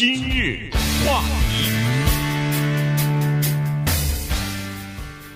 [0.00, 0.70] 今日
[1.04, 1.20] 话
[1.50, 1.68] 题，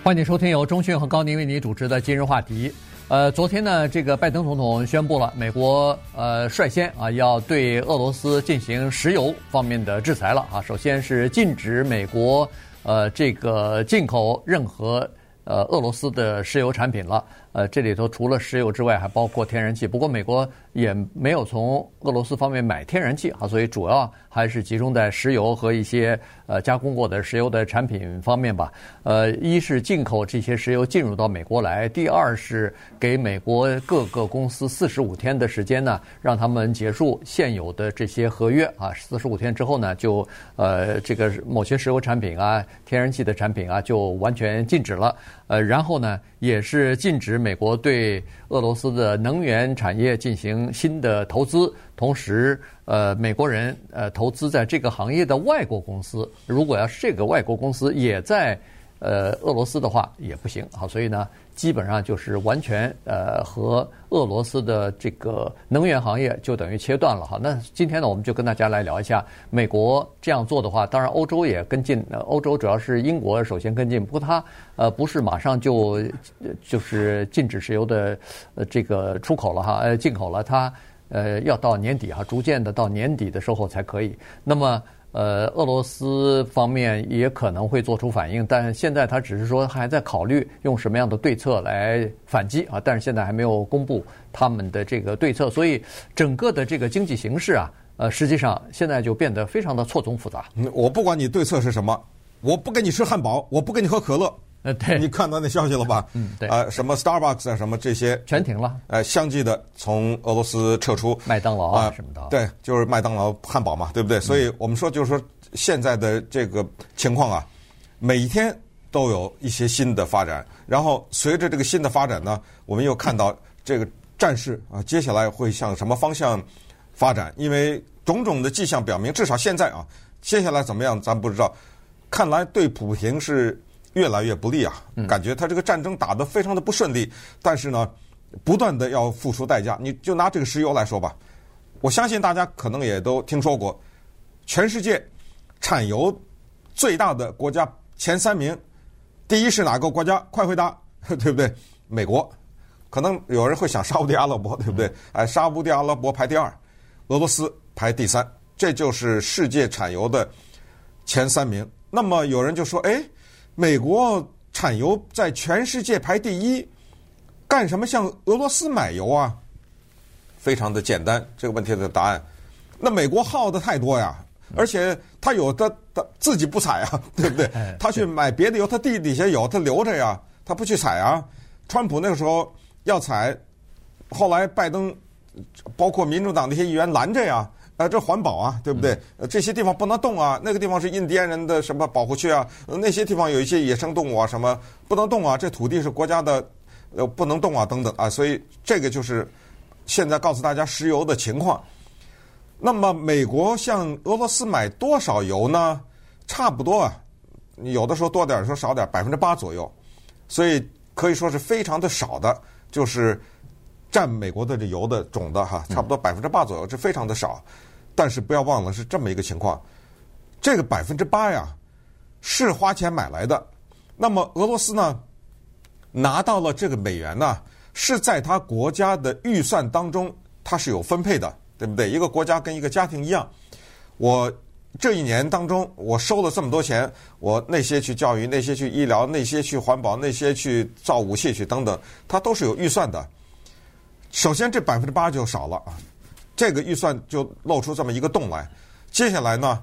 [0.02, 2.72] 欢迎收听由中讯和高宁为您主持的今日话题。
[3.08, 10.62] 呃，昨天呢，这个拜登总统宣布了，美国呃率先啊要对俄罗斯进行石油方面的制裁了啊。
[10.62, 12.50] 首先是禁止美国
[12.84, 15.06] 呃这个进口任何
[15.44, 17.22] 呃俄罗斯的石油产品了。
[17.54, 19.86] 呃，这里头除了石油之外，还包括天然气。
[19.86, 28.72] 不过美国也没有从俄罗斯方面买天然气啊，所以主要还是集中在石油和一些呃加工过的石油的产品方面吧。
[29.04, 38.92] 呃，一是进口这些石油进入到美国来，第二是给美国各个公司四十五天的时间呢，让他们结束现有的这些合约啊。
[38.94, 45.14] 四十五天之后呢，就呃这个某些石油产品啊、天然气的产品啊，就完全禁止了。
[45.46, 58.58] 呃，然后呢，也是禁止美国对俄罗斯的能源产业进行新的投资，同时，呃，美国人呃投资在这个行业的外国公司，如果要是这个外国公司也在。
[59.00, 67.38] 呃，俄罗斯的话也不行，好，所以呢，基本上就是完全呃和俄罗斯的这个能源行业就等于切断了哈。
[67.40, 74.44] 那今天呢，我们就跟大家来聊一下美国这样做的话，当然欧洲也跟进，欧洲主要是英国首先跟进，不过它
[74.76, 76.02] 呃不是马上就
[76.62, 78.18] 就是禁止石油的
[78.54, 80.72] 呃这个出口了哈，呃进口了，它
[81.08, 84.16] 呃要到年底哈，逐渐的到年底的时候才可以。
[84.42, 84.82] 那么。
[85.14, 95.80] 呃，俄罗斯方面也可能会做出反应，但现在他只是说还在考虑用什么样的对策来反击啊，但是现在还没有公布他们的这个对策，所以
[96.16, 100.46] 整个的这个经济形势啊，呃，实际上现在就变得非常的错综复杂。
[100.72, 102.04] 我不管你对策是什么，
[102.40, 104.34] 我不跟你吃汉堡，我不跟你喝可乐。
[104.64, 106.06] 呃， 对，你看到那消息了吧？
[106.14, 106.48] 嗯，对。
[106.48, 108.74] 啊，什么 Starbucks 啊，什么这些全停了。
[108.86, 111.16] 呃，相继的从俄罗斯撤出。
[111.26, 112.26] 麦当劳啊，什么的。
[112.30, 114.18] 对，就是麦当劳、汉堡嘛，对不对？
[114.18, 115.20] 所以我们说，就是说
[115.52, 117.46] 现在的这个情况啊，
[117.98, 118.58] 每一天
[118.90, 120.44] 都有一些新的发展。
[120.66, 123.86] 然后随着这个新的发展呢，我们又看到这个
[124.16, 126.42] 战事啊，接下来会向什么方向
[126.94, 127.30] 发展？
[127.36, 129.86] 因为种种的迹象表明，至少现在啊，
[130.22, 131.54] 接下来怎么样，咱不知道。
[132.10, 133.60] 看来对普京是。
[133.94, 134.84] 越来越不利啊！
[135.08, 137.10] 感觉他这个战争打得非常的不顺利，
[137.40, 137.88] 但是呢，
[138.42, 139.78] 不断的要付出代价。
[139.80, 141.16] 你就拿这个石油来说吧，
[141.80, 143.80] 我相信大家可能也都听说过，
[144.46, 145.02] 全世界
[145.60, 146.12] 产油
[146.74, 148.56] 最大的国家前三名，
[149.28, 150.18] 第一是哪个国家？
[150.30, 151.54] 快回答， 对不对？
[151.86, 152.28] 美国。
[152.90, 154.92] 可能有人会想沙乌地阿拉伯，对不对？
[155.12, 156.52] 哎，沙乌地阿拉伯排第二，
[157.08, 160.28] 俄罗斯排第三，这就是世界产油的
[161.04, 161.68] 前三名。
[161.90, 163.00] 那么有人就说，哎。
[163.54, 166.66] 美国产油在全世界排第一，
[167.46, 169.34] 干什么向俄罗斯买油啊？
[170.36, 172.22] 非常的简单，这个问题的答案。
[172.78, 174.16] 那美国耗的太多呀，
[174.56, 177.48] 而且他有的他自己不采啊， 对不对？
[177.78, 181.24] 他去买别的油，他地底下有，他留着呀，他不去采啊。
[181.68, 183.36] 川普那个时候要采，
[184.10, 184.94] 后来拜登
[185.76, 187.48] 包括民主党那些议员拦着呀。
[187.76, 188.96] 啊，这环保啊，对不对？
[189.16, 192.46] 呃，这些地方不能动啊，那个地方是印第安人的什么保护区啊？
[192.66, 195.36] 那些地方有一些野生动物啊，什么不能动啊？
[195.36, 196.48] 这土地是国家的，
[196.94, 198.08] 呃，不能动啊，等等啊。
[198.08, 199.28] 所以这个就是
[199.86, 201.60] 现在告诉大家石油的情况。
[202.60, 205.80] 那么美国向俄罗斯买多少油呢？
[206.28, 206.96] 差不多啊，
[207.62, 209.70] 有的时候多点，有时候少点，百分之八左右。
[210.28, 210.64] 所以
[210.94, 213.20] 可以说是非常的少的，就是。
[213.90, 217.40] 占美国的这油的总的哈，差不多百分之八左右，这非常的少。
[217.94, 219.60] 但是不要忘了是这么一个情况，
[220.40, 221.48] 这个百分之八呀
[222.20, 223.46] 是花钱买来的。
[223.96, 225.00] 那么俄罗斯呢
[225.92, 227.40] 拿到了这个美元呢，
[227.72, 231.88] 是在他国家的预算当中，它是有分配的，对不对？
[231.88, 233.28] 一个国家跟一个家庭一样，
[233.96, 234.32] 我
[234.80, 241.78] 这一年当中我收了这么多钱，我那些去教育，那些去医疗，那些去环保，那些去造武器去等等，
[242.08, 243.08] 它都是有预算的。
[244.10, 245.78] 首先，这百分之八就少了啊，
[246.36, 248.48] 这个预算就露出这么一个洞来。
[248.90, 249.62] 接下来呢，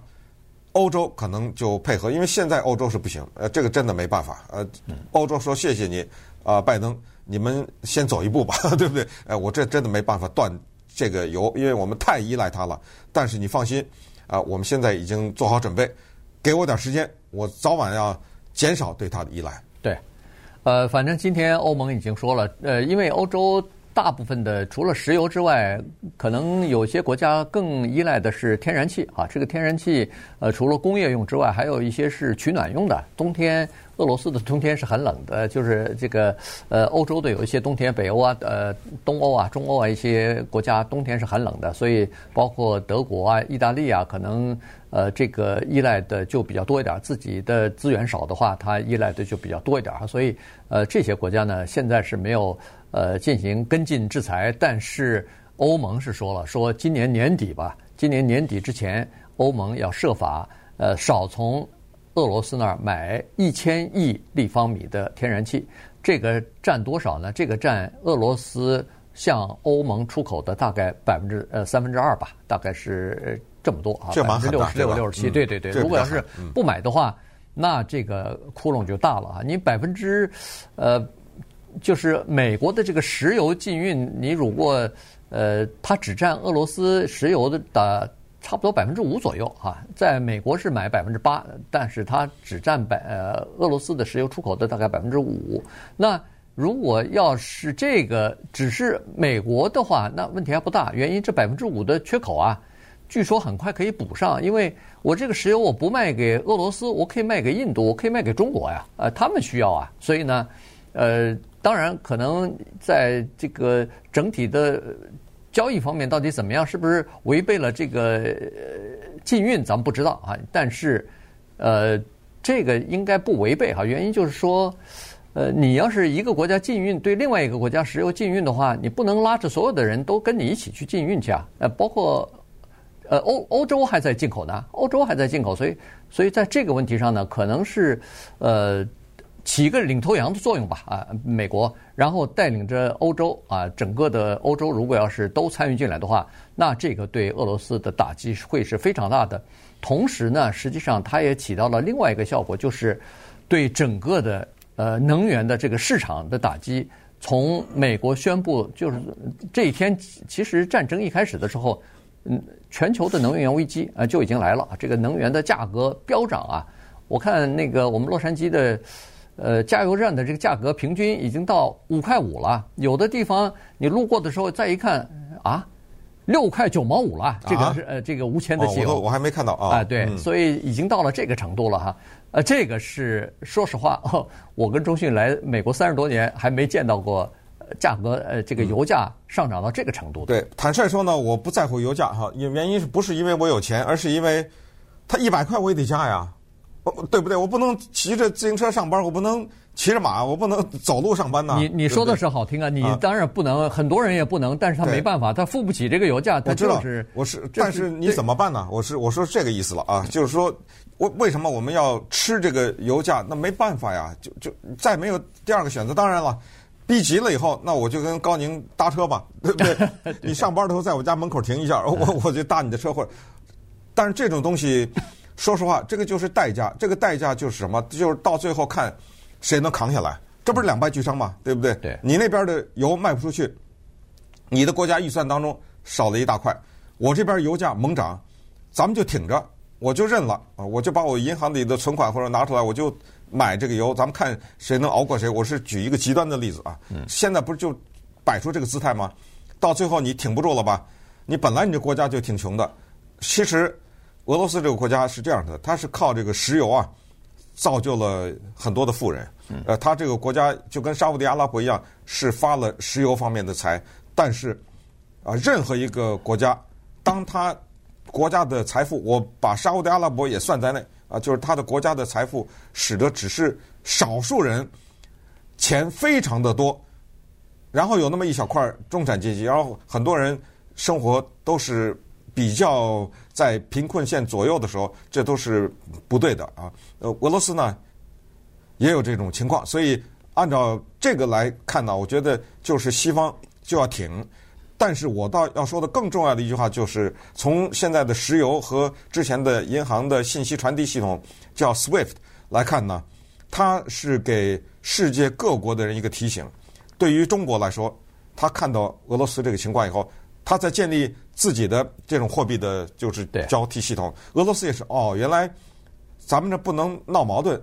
[0.73, 4.43] 欧洲可能就配合，因为现在欧洲是不行，呃，这个真的没办法。
[4.49, 4.67] 呃，
[5.11, 6.01] 欧洲说谢谢你，
[6.43, 9.07] 啊、呃，拜登，你们先走一步吧， 对不对？
[9.25, 10.51] 呃，我这真的没办法断
[10.93, 12.79] 这个油，因为我们太依赖它了。
[13.11, 13.81] 但是你放心，
[14.27, 15.89] 啊、呃，我们现在已经做好准备，
[16.43, 18.17] 给我点时间，我早晚要
[18.53, 19.63] 减少对它的依赖。
[19.81, 19.97] 对，
[20.63, 23.61] 呃，反正今天欧盟已经说了，呃，因为欧洲。
[23.93, 25.79] 大部分的除了石油之外，
[26.17, 29.27] 可能有些国家更依赖的是天然气啊。
[29.27, 30.09] 这个天然气，
[30.39, 33.03] 呃，除了工业用之外，还有一些是取暖用的。
[33.17, 33.67] 冬天，
[33.97, 36.35] 俄罗斯的冬天是很冷的，就是这个
[36.69, 38.73] 呃，欧洲的有一些冬天，北欧啊，呃，
[39.03, 44.57] 东欧啊，中欧啊一些国家冬天是很冷的，所以包括德国啊、意大利啊，可能
[44.89, 46.97] 呃这个依赖的就比较多一点。
[47.01, 50.07] 自己的资源少的话，它依赖的就比较多一点啊。
[50.07, 50.35] 所以
[50.69, 52.57] 呃，这些国家呢，现在是没有。
[52.91, 55.27] 呃，进行跟进制裁，但是
[55.57, 60.47] 欧盟是说了，说今年年底吧，今年年底之前，欧盟要设法
[60.77, 61.67] 呃少从
[62.15, 65.65] 俄罗斯那儿买一千亿立方米的天然气，
[66.03, 67.31] 这个占多少呢？
[67.31, 76.21] 这个占俄罗斯向欧盟出口的大概百分之呃三分之二吧，大概是这么多啊，百分之六十六六十七，对对对，如果要是
[76.53, 77.15] 不买的话，
[77.53, 80.29] 那这个窟窿就大了啊，你百分之
[80.75, 81.07] 呃。
[81.79, 84.89] 就是美国的这个石油禁运，你如果
[85.29, 89.17] 呃，它只占俄罗斯石油的的差不多百分之五。
[89.17, 95.63] 左右啊，在美国是买百分之八，但是它只占百呃俄罗斯的石油出口的大概百分之五。
[95.95, 96.21] 那
[96.53, 100.91] 如果要是这个只是美国的话，那问题还不大。
[100.93, 102.59] 原因这百分之五的缺口啊，
[103.07, 110.45] 据说很快可以补上，因为我这个石油我不卖给俄罗斯，我可以卖给印度，我可以卖给中国呀，呃，他们需要啊，所以呢，
[110.91, 111.37] 呃。
[111.61, 114.81] 当然，可能在这个整体的
[115.51, 118.35] 交易方面到底怎么样，是不是违背了这个
[119.23, 120.35] 禁运，咱们不知道啊。
[120.51, 121.07] 但是，
[121.57, 122.01] 呃，
[122.41, 123.85] 这个应该不违背哈。
[123.85, 124.73] 原因就是说，
[125.33, 131.47] 呃，你要是一个国家禁运对另外一个国家石油禁运的话，你不能拉着所有的人都跟你一起去禁运去啊。
[131.59, 132.27] 呃，包括
[133.07, 135.77] 呃欧欧洲还在进口呢，欧洲还在进口，所以
[136.09, 138.01] 所以在这个问题上呢，可能是
[138.39, 138.83] 呃。
[139.43, 149.41] 起一个领头羊的作用吧，啊，美国，然后带领着欧洲啊，整个的欧洲，如果要是都参与进来的话，那这个对俄罗斯的打击会是非常大的。
[149.81, 153.01] 同时呢，实际上它也起到了另外一个效果，就是
[153.47, 156.87] 对整个的呃能源的这个市场的打击。
[157.19, 159.01] 从美国宣布就是
[159.51, 159.97] 这一天，
[160.27, 161.81] 其实战争一开始的时候，
[162.25, 162.39] 嗯，
[162.69, 166.65] 全球的能源危机啊就已经来了，这个能源的价格飙涨啊。
[167.07, 168.79] 我看那个我们洛杉矶的。
[169.37, 175.09] 呃，加油站的这个价格平均已经到五块五了，有的地方你路过的时候再一看
[175.41, 175.65] 啊，
[176.25, 177.39] 六块九毛五了。
[177.47, 179.77] 这个是呃，这个无铅的汽油，我还没看到啊。
[179.77, 181.97] 啊，对，所以已经到了这个程度了哈。
[182.31, 184.01] 呃，这个是说实话，
[184.53, 187.27] 我跟中迅来美国三十多年还没见到过
[187.79, 190.25] 价格呃，这个油价上涨到这个程度。
[190.25, 194.47] 对，坦率说呢，我不在乎油价哈，因原因是不是因为我有钱，而是因为
[195.07, 196.27] 它一百块我也得加呀。
[197.11, 197.37] 对不对？
[197.37, 201.57] 我不能骑着自行车上班，我不能骑着马，我不能走路上班呐。
[201.59, 207.05] 你你说的是好听啊，你当然不能，很多人也不能，但是他没办法，他付不起这个油价，他就是。
[207.13, 208.67] 我是，但是你怎么办呢？
[208.71, 210.51] 我是我说这个意思了啊，就是说，
[210.97, 213.23] 为为什么我们要吃这个油价？
[213.29, 215.93] 那没办法呀，就就再没有第二个选择。
[215.93, 216.35] 当然了，
[216.87, 219.77] 逼急了以后，那我就跟高宁搭车吧，对不对？
[220.23, 223.11] 你上班的时候在我家门口停一下，我我就搭你的车，或者，
[223.93, 224.89] 但是这种东西。
[225.37, 226.73] 说实话，这个就是代价。
[226.79, 227.81] 这个代价就是什么？
[227.89, 228.95] 就是到最后看
[229.41, 230.19] 谁能扛下来。
[230.43, 231.35] 这不是两败俱伤吗？
[231.43, 231.73] 对不对？
[231.75, 231.99] 对。
[232.01, 233.51] 你那边的油卖不出去，
[234.49, 236.55] 你的国家预算当中少了一大块。
[236.97, 238.19] 我这边油价猛涨，
[238.71, 239.43] 咱们就挺着，
[239.79, 240.65] 我就认了啊！
[240.65, 242.95] 我就把我银行里的存款或者拿出来，我就
[243.29, 243.93] 买这个油。
[243.93, 245.29] 咱们看谁能熬过谁。
[245.29, 246.77] 我是举一个极端的例子啊。
[246.89, 247.05] 嗯。
[247.07, 247.75] 现在不是就
[248.23, 249.11] 摆出这个姿态吗？
[249.59, 250.85] 到最后你挺不住了吧？
[251.25, 252.71] 你本来你这国家就挺穷的，
[253.19, 253.75] 其实。
[254.25, 256.87] 俄罗斯这个国家是这样的，它是靠这个石油啊，
[257.55, 259.27] 造就了很多的富人。
[259.65, 263.81] 呃，它这个国家就跟沙乌地阿拉伯一样，是发了石油方面的财。
[264.13, 264.57] 但是，
[265.23, 266.57] 啊，任何一个国家，
[267.03, 267.53] 当他
[268.11, 274.65] 国家的财富，我把沙乌地阿拉伯也算在内啊，就是他的国家的财富，使得只是少数人
[275.57, 276.79] 钱非常的多，
[277.71, 280.39] 然后有那么一小块中产阶级，然后很多人
[280.75, 281.99] 生活都是。
[282.33, 285.69] 比较在贫困线左右的时候，这都是
[286.07, 286.71] 不对的啊。
[286.99, 287.77] 呃，俄罗斯呢
[288.77, 290.01] 也有这种情况，所以
[290.33, 294.25] 按照这个来看呢，我觉得就是西方就要挺。
[294.77, 301.21] 但是我倒要说的更重要的一句话就是，从现在的石油和之前的银行的信息传递系统
[301.53, 302.11] 叫 SWIFT
[302.49, 303.03] 来看呢，
[303.51, 306.49] 它是给世界各国的人一个提醒。
[306.97, 307.95] 对于中国来说，
[308.35, 310.09] 他看到俄罗斯这个情况以后。
[310.43, 314.13] 他在建立自己的这种货币的，就是交替系统。
[314.33, 314.83] 俄罗斯也是。
[314.89, 315.49] 哦，原来
[316.19, 317.61] 咱们这不能闹矛盾，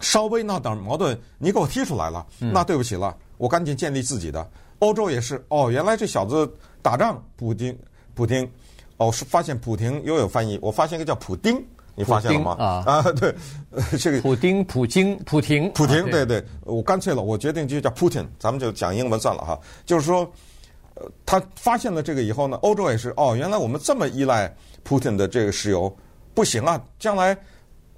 [0.00, 4.50] 稍微闹点矛盾，你给我踢出来了，那对不起了，我赶紧建立自己的。
[4.80, 5.44] 欧洲也是。
[5.48, 6.48] 哦，原来这小子
[6.80, 7.76] 打仗，普京，
[8.14, 8.48] 普京，
[8.96, 11.60] 哦，是发现普京又有翻译，我发现一个叫普丁，
[11.96, 12.56] 你发现了吗？
[12.58, 12.84] 啊。
[12.86, 13.34] 啊， 对，
[13.98, 19.58] 这个普丁、普京、普廷、普廷，对对，我干脆了，我决定就叫 Putin，咱们就讲英文算了哈。
[19.84, 20.30] 就是说，
[21.00, 24.54] 呃，他发现了这个以后呢，欧洲也是哦，原来我们这么依赖
[24.86, 25.94] Putin 的这个石油，
[26.34, 27.36] 不行啊，将来。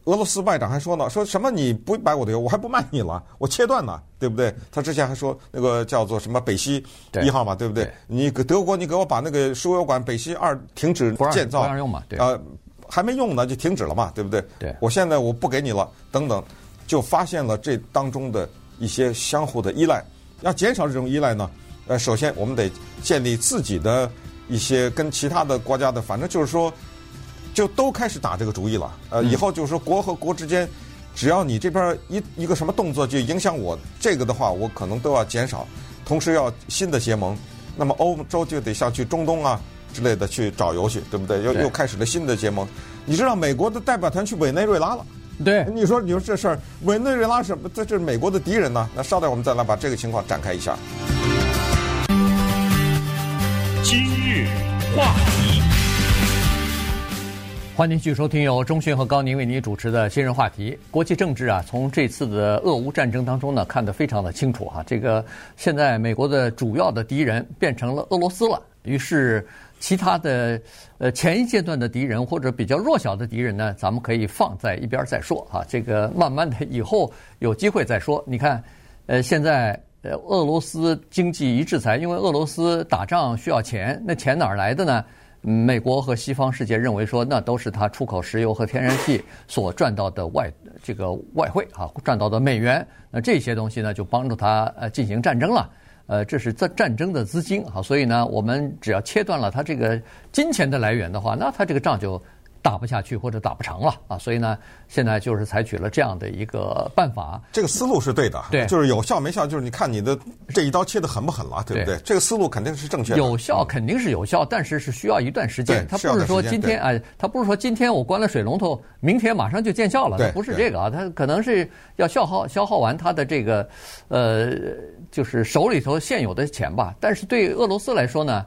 [0.05, 4.53] 俄罗斯外长还说呢，说什么你不买我的油，我还不卖你了，我切断呢，对不对？
[4.73, 6.83] 他之前还说那个叫做什么北溪
[7.23, 7.85] 一号嘛，对，对不对？
[7.85, 12.41] 对你德国，你给我把那个输油管北溪二停止建造，不让用嘛，对呃，
[12.89, 14.43] 还没用呢就停止了嘛，对不对？
[14.59, 16.43] 对，我现在我不给你了，等等，
[16.87, 20.03] 就发现了这当中的一些相互的依赖。
[20.41, 21.49] 要减少这种依赖呢，
[21.87, 22.71] 呃，首先我们得
[23.03, 24.11] 建立自己的
[24.49, 26.73] 一些跟其他的国家的，反正就是说。
[27.53, 30.67] 就都开始打这个主意了，呃，以后就是说国和国之间，
[31.17, 35.67] 只要你这边一一个什么动作就影响我这个的话，我可能都要减少，
[36.07, 37.37] 同时要新的结盟，
[37.77, 39.61] 那么欧洲就得像去中东啊
[39.93, 41.43] 之类的去找油去，对不对？
[41.43, 42.67] 又又开始了新的结盟。
[43.05, 45.05] 你知道美国的代表团去委内瑞拉了，
[45.45, 47.69] 对，你说你说这事儿，委内瑞拉什么？
[47.75, 48.89] 这这是美国的敌人呢？
[48.95, 50.79] 那稍待我们再来把这个情况展开一下。
[54.97, 55.63] 话题。
[57.77, 60.79] 欢迎继续收听由中讯和高宁为您主持的今日话题。
[60.91, 64.85] 国际政治啊，从这次的俄乌战争当中呢，看得非常的清楚、啊。
[64.87, 65.25] 这个
[65.57, 69.47] 现在美国的主要的敌人变成了俄罗斯了，于是
[69.79, 70.61] 其他的
[70.99, 75.65] 呃前一阶段的敌人或者比较弱小的敌人呢，咱们可以放在一边再说、啊。
[75.67, 78.23] 这个慢慢的以后有机会再说。
[78.27, 78.63] 你看，
[79.07, 85.05] 呃，现在呃俄罗斯经济一制裁，因为俄罗斯打仗需要钱，那钱哪儿来的呢？
[85.43, 90.53] 美国和西方世界认为说，那都是他出口石油和天然气所赚到的外
[90.83, 92.87] 这个外汇啊，赚到的美元。
[93.11, 95.71] 那这些东西呢，就帮助他呃进行战争了。
[96.07, 100.01] 呃，这是战战争的资金啊，所以呢，我们只要切断了他这个
[100.33, 102.21] 金钱的来源的话，那他这个仗就。
[102.63, 107.41] 打不下去或者打不成了啊，所以呢，现在就是采取了这样的一个办法。
[107.53, 111.97] 这个思路是对的，对，就是有效没效，就是你看你的这一刀切的狠不狠了，对不对？
[111.97, 113.19] 对这个思路肯定是正确的。
[113.19, 115.85] 有效肯定是有效，但是是需要一段时间。
[115.85, 123.69] 对，它不是说今天哎，它不是说今天我关了水龙头，明天马上就见效了，它不是这个啊，它可能是要消耗消耗完它的这个
[124.09, 124.53] 呃，
[125.11, 126.95] 就是手里头现有的钱吧。
[127.01, 128.45] 但是对俄罗斯来说呢？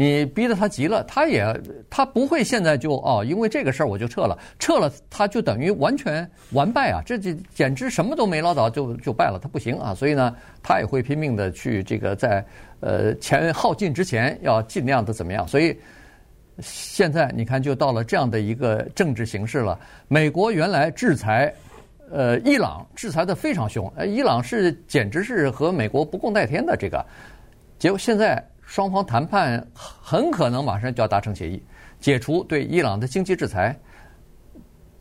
[0.00, 1.44] 你逼得他急了，他也
[1.90, 7.02] 他不会现在就哦，因为这个事儿我就撤了，撤了他就等于完全完败啊！
[7.04, 9.94] 这就简直什么都没捞到就就败了，他不行啊！
[9.94, 12.42] 所以呢，他也会拼命的去这个在
[12.80, 15.46] 呃钱耗尽之前要尽量的怎么样？
[15.46, 15.78] 所以
[16.60, 19.78] 现在你看，就到了这样的一个政治形势了。
[20.08, 21.52] 美国原来制裁
[22.10, 27.04] 呃伊朗，制裁的非常凶，呃，伊朗是简直是和美国不共戴天的这个，
[27.78, 28.42] 结果现在。
[28.70, 31.60] 双方谈判很可能马上就要达成协议，
[31.98, 33.76] 解除对伊朗的经济制裁，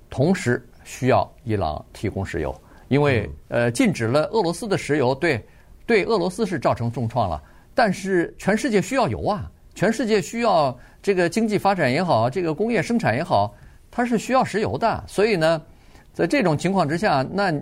[0.09, 5.45] 同时需要伊朗提供石油，因为呃禁止了俄罗斯的石油，对
[5.85, 7.39] 对俄罗斯是造成重创了。
[7.75, 13.53] 但是全世界需要油啊，全世界需要这个经济发展也好，这个工业生产也好，
[13.91, 15.03] 它是需要石油的。
[15.05, 15.61] 所以呢，
[16.11, 17.53] 在这种情况之下，那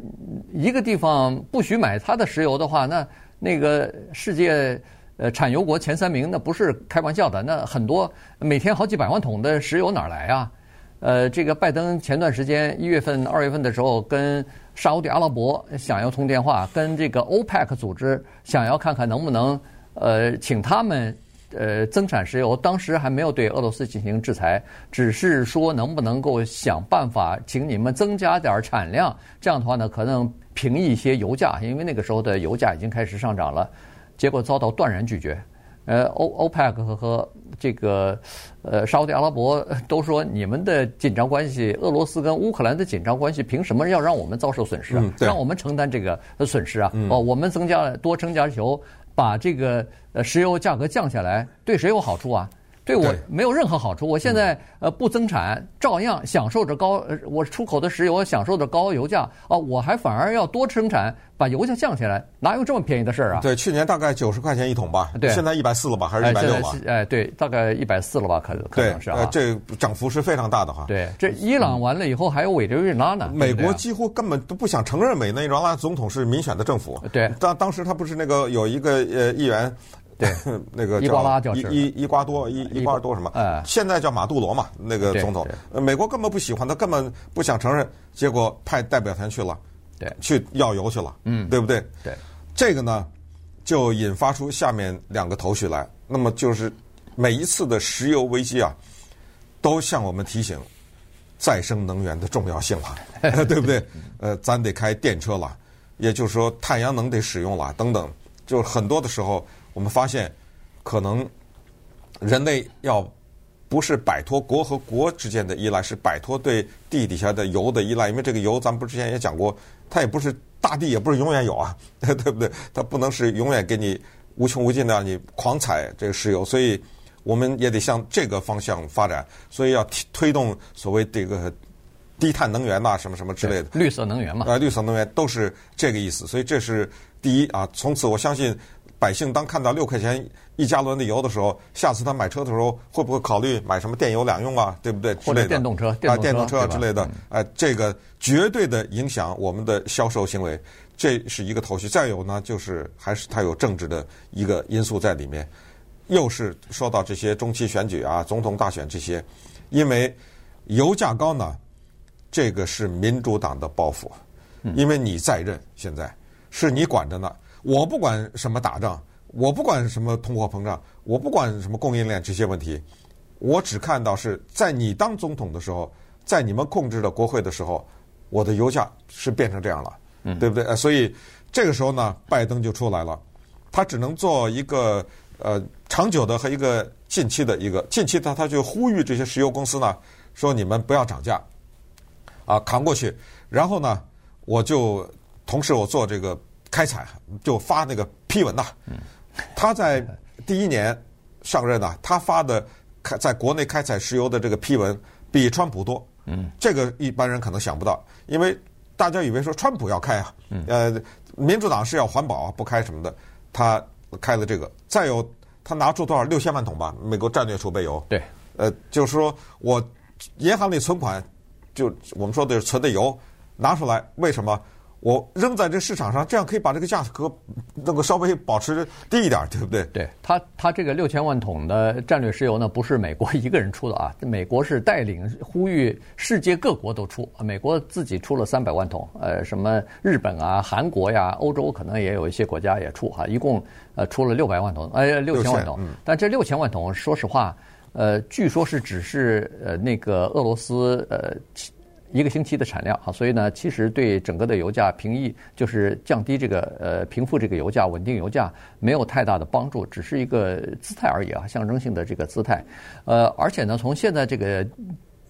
[0.53, 3.05] 一个地方不许买它的石油的话，那
[3.39, 4.81] 那个世界。
[5.17, 10.51] 呃，产油国前三名那不是开玩笑的，那很多每天好几百万桶的石油哪儿来啊？
[10.99, 14.43] 呃，这个拜登前段时间一月份、二月份的时候，跟
[14.73, 19.59] 沙乌地阿拉伯想要通电话，跟这个欧佩克组织想要看看能不能
[19.93, 21.15] 呃请他们
[21.51, 33.69] 呃增产石油，当时还没有对俄罗斯进行制裁，只是说能不能够想办法请你们增加点产量，这样的话呢，可能平一些油价，因为那个时候的油价已经开始上涨了。
[34.17, 35.39] 结果遭到断然拒绝，
[35.85, 38.19] 呃，欧欧佩克和和这个
[38.63, 45.03] 呃沙乌地阿拉伯都说，你们的紧张关系，俄罗斯跟乌克兰的紧张关系，凭什么要让我们遭受损失啊？
[45.05, 46.91] 嗯、让我们承担这个损失啊？
[47.09, 48.79] 哦，我们增加了多增加球，
[49.15, 52.49] 把这个呃石油价格降下来，对谁有好处啊？
[52.87, 54.07] 对我没有任何好处。
[54.07, 63.41] 我现在呃不增产，照样享受着高呃我出口的石油享受着高油价啊，我还反而要多生产，把油价降下来，哪有这么便宜的事儿啊？
[63.41, 66.75] 对，去年大概九十块钱一桶吧，对，现在一百四了吧，还是一百六吧？
[66.85, 68.39] 哎，对，大概一百四了吧？
[68.39, 69.27] 可可能是啊。
[69.31, 70.85] 这涨幅是非常大的哈。
[70.87, 73.29] 对，这伊朗完了以后还有委内瑞拉呢。
[73.33, 77.01] 美国几乎根本都不想承认委内瑞拉总统是民选的政府。
[77.11, 79.75] 对，当当时他不是那个有一个呃议员。
[80.17, 80.33] 对，
[80.73, 83.29] 那个伊瓜拉叫伊伊伊瓜多伊伊瓜多什么？
[83.35, 85.47] 哎，现在叫马杜罗嘛，那个总统。
[85.71, 89.57] 美国根本不喜欢他，根本不想承认，结果派代表团去了，
[89.99, 91.79] 对，去要油去了，嗯，对不对？
[92.03, 92.13] 对，
[92.55, 93.05] 这个呢，
[93.63, 95.87] 就引发出下面两个头绪来。
[96.07, 96.71] 那么就是
[97.15, 98.73] 每一次的石油危机啊，
[99.61, 100.59] 都向我们提醒
[101.37, 103.85] 再生能源的重要性了， 对不对？
[104.19, 105.55] 呃，咱得开电车了，
[105.97, 108.11] 也就是说太阳能得使用了，等等。
[108.47, 109.45] 就是很多的时候，
[109.77, 110.33] 我们发现
[110.81, 111.23] 可能
[112.19, 113.07] 人类要
[113.69, 118.09] 不是摆脱国和国之间的依赖，是摆脱对地底下的油的依赖。
[118.09, 119.55] 因为这个油，咱们不之前也讲过，
[119.87, 122.51] 它也不是大地，也不是永远有啊，对不对？
[122.73, 124.01] 它不能是永远给你
[124.37, 126.83] 无穷无尽的让你狂采这个石油，所以
[127.21, 129.23] 我们也得向这个方向发展。
[129.47, 131.53] 所以要推动所谓这个
[132.17, 134.43] 低碳能源呐，什么什么之类的，绿色能源嘛。
[134.49, 136.25] 啊，绿色能源都是这个意思。
[136.25, 136.89] 所以这是
[137.21, 137.69] 第一啊。
[137.73, 138.57] 从此我相信。
[138.99, 144.75] 百姓当看到六块钱一加仑的油的时候，下次他买车的时候会不会考虑买什么电油两用啊？
[144.81, 145.13] 对不对？
[145.15, 150.59] 或者电动车、啊，电动车之类的，哎、呃，这个绝对的影响我们的销售行为，
[150.97, 151.87] 这是一个头绪。
[151.87, 155.47] 再有呢，就是还是它有政治的一个因素在里面，
[156.07, 159.23] 又是说到这些中期选举啊、总统大选这些，
[159.69, 160.11] 因为
[160.65, 161.55] 油价高呢，
[162.31, 164.09] 这个是民主党的包袱，
[164.75, 166.11] 因为你在任，现在
[166.49, 167.31] 是你管着呢。
[167.63, 172.81] 我不管什么打仗，我不管什么通货膨胀，我不管什么供应链这些问题，
[173.39, 175.91] 我只看到是在你当总统的时候，
[176.23, 177.85] 在你们控制的国会的时候，
[178.29, 180.75] 我的油价是变成这样了，嗯，对不对？
[180.75, 181.13] 所以
[181.51, 183.19] 这个时候呢，拜登就出来了，
[183.71, 185.05] 他只能做一个
[185.39, 189.97] 呃长久的和一个近期的一个近期他，他就呼吁这些石油公司呢，
[190.33, 191.41] 说你们不要涨价，
[192.45, 193.13] 啊，扛过去，
[193.49, 194.01] 然后呢，
[194.45, 195.09] 我就
[195.45, 196.39] 同时我做这个。
[196.69, 197.07] 开采
[197.43, 198.65] 就发那个批文呐，
[199.55, 200.05] 他在
[200.45, 200.95] 第一年
[201.41, 202.65] 上任呐，他发的
[203.01, 204.99] 开在国内开采石油的这个批文
[205.31, 208.57] 比川普多，嗯，这个一般人可能想不到，因为
[208.95, 210.33] 大家以为说川普要开啊，
[210.67, 211.01] 呃，
[211.35, 213.15] 民主党是要环保啊，不开什么的，
[213.53, 213.83] 他
[214.19, 215.27] 开了这个，再有
[215.63, 218.21] 他拿出多少六千万桶吧，美国战略储备油，对，
[218.57, 219.81] 呃，就是说我
[220.37, 221.23] 银行里存款
[221.73, 223.17] 就我们说的是存的油
[223.55, 224.59] 拿出来，为什么？
[225.07, 227.33] 我扔在这市场上，这样可以把这个价格
[227.73, 229.85] 能够稍微保持低一点，对不对？
[229.93, 243.63] 对，它它这个六千万桶的战略石油呢，不是美国 一个人出的啊，美国是带领呼吁世界各国都出，美国自己出了三百万桶，呃，什么日本啊、韩国呀、欧洲可能也有一些国家也出哈，一共
[243.95, 247.55] 呃出了六百万桶，呃六千万桶，嗯、但这六千万桶，说实话，
[247.93, 251.33] 呃，据说是只是呃那个俄罗斯呃。
[252.11, 262.63] 一个星期的产量啊，所以呢，其实对整个的油价平抑，就是降低这个呃平复这个油价、稳定油价没有太大的帮助，只是一个姿态而已啊，象征性的这个姿态。
[263.05, 264.65] 呃，而且呢，从现在这个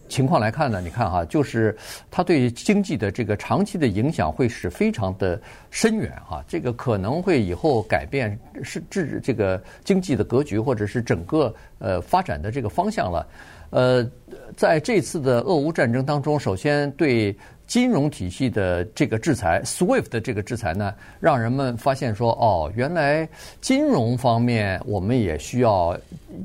[0.08, 1.76] 情况来看呢，你看哈，就是
[2.10, 13.28] 它对经济的这个长期的影响会是非常的深远哈，这个可能会以后改变是制这个经济的格局，或者是整个呃发展的这个方向了。
[13.70, 14.10] 呃，
[14.56, 23.28] 在这次的俄乌战争当中，首先对金融体系的这个制裁，SWIFT 的这个制裁呢，让人们发现说，哦，原来
[23.60, 25.98] 金融方面我们也需要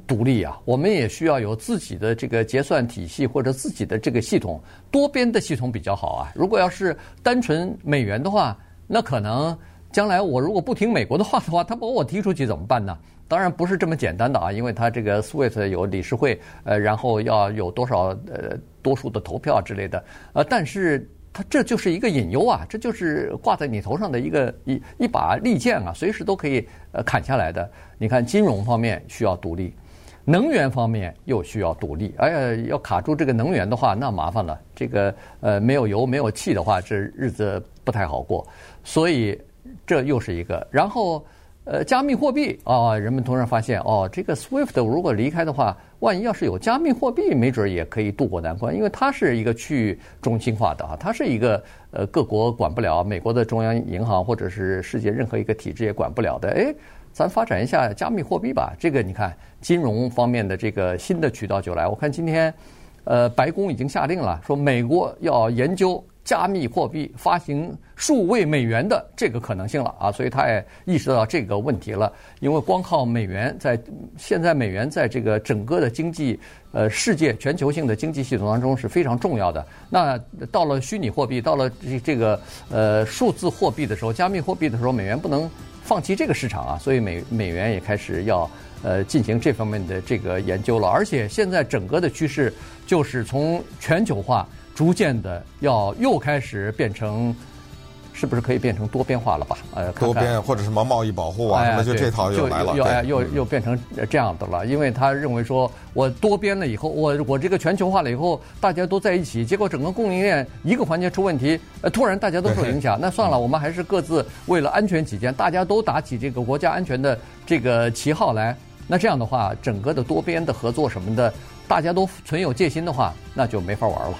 [0.05, 6.33] 独立啊，我们也需要有自己的这个结算体系或者自己的这个系统，多边的系统比较好啊。
[6.35, 8.59] 如果要是单纯美元的话，
[8.89, 9.57] 那可能
[9.93, 12.99] 将来我如果不听美国的话的话，他把我踢出去怎么办呢？
[13.33, 27.66] 当然不是这么简单的啊，因为它这个 SWIFT 有理事会，呃，然后要有多少呃多数的投票之类的，呃，但是它这就是一个隐忧啊，这就是挂在你头上的一个一一把利剑啊，随时都可以呃砍下来的。
[27.97, 29.75] 你看金融方面需要独立，
[30.27, 34.61] 能源方面又需要独立，哎呀，要卡住这个能源的话，那麻烦了。
[34.77, 38.47] 这个呃没有油没有气的话，这日子不太好过，
[38.85, 39.40] 所以
[39.87, 41.25] 这又是一个，然后。
[41.64, 56.51] 呃，加密货币啊、哦，人们突然发现哦，这个 SWIFT 如果离开的话，万一要是有加密货币，没准也可以渡过难关，因为它是一个去中心化的啊，它是一个呃各国管不了，美国的中央银行或者是世界任何一个体制也管不了的。
[56.51, 56.75] 哎，
[57.12, 61.87] 咱发展一下加密货币吧，这个你看金融方面的这个新的渠道就来。
[61.87, 62.53] 我看今天，
[63.05, 66.05] 呃，白宫已经下令了，说美国要研究。
[66.25, 72.13] 加密货币发行数位美元的这个可能性了啊，所以他也意识到这个问题了。
[72.39, 73.79] 因为光靠美元在
[74.17, 76.39] 现在美元在这个整个的经济
[76.71, 79.67] 呃世界全球性的经济系统当中是非常重要的。
[79.91, 80.17] 那
[80.53, 85.51] 到了虚拟货币，到了这这个呃数字货币的时候，加密货币的时候，美元不能
[85.83, 88.49] 放弃这个市场啊，所以美美元也开始要
[88.85, 90.87] 呃进行这方面的这个研究了。
[90.87, 92.55] 而且现在整个的趋势
[92.87, 94.47] 就是从全球化。
[94.83, 97.33] 逐渐的要又开始变成
[98.12, 99.57] 是不是可以变成多边化了吧？
[99.77, 100.12] 呃，看看。
[100.12, 103.79] 多边或者什么贸易保护啊，哎什么就这套又来了，又又变成
[104.11, 117.16] 这样的了，因为他认为说，我多边了以后，我我这个全球化了以后，大家都在一起，结果整个供应链一个环节出问题，呃，突然大家都受影响，那算了，我们还是各自为了安全起见，大家都打起这个国家安全的
[117.47, 118.57] 这个旗号来，
[118.88, 121.33] 那这样的话，整个的多边的合作什么的，
[121.68, 124.18] 大家都存有戒心的话，那就没法玩了。